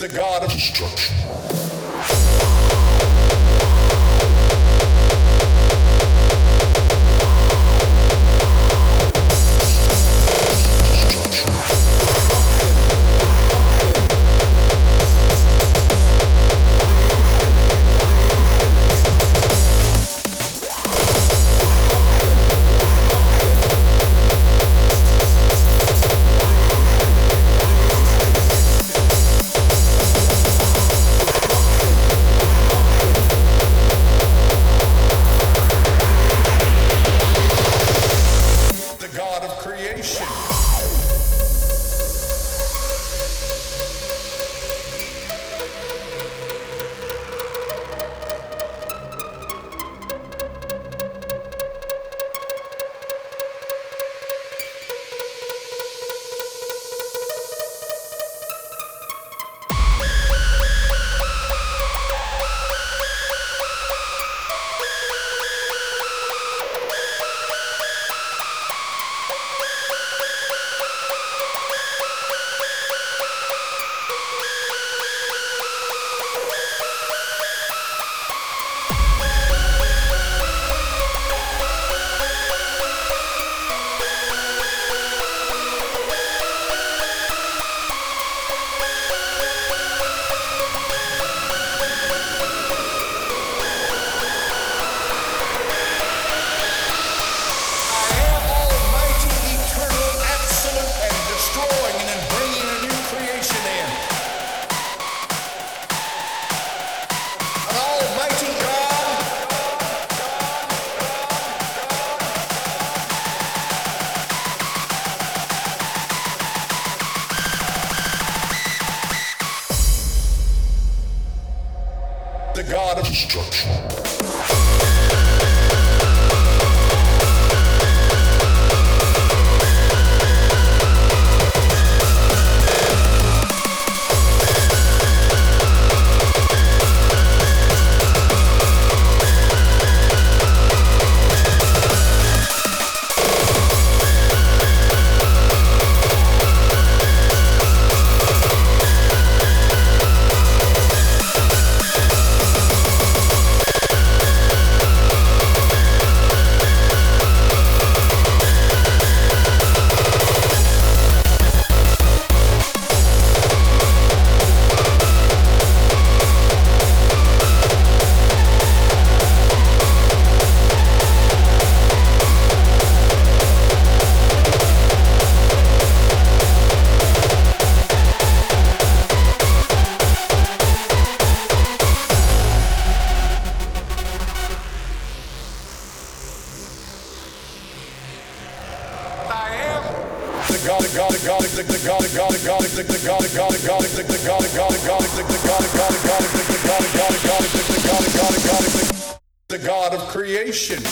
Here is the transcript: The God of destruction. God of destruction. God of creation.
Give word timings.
The 0.00 0.08
God 0.08 0.44
of 0.44 0.50
destruction. 0.50 1.69
God 122.70 123.00
of 123.00 123.04
destruction. 123.04 124.69
God 199.70 199.94
of 199.94 200.00
creation. 200.08 200.82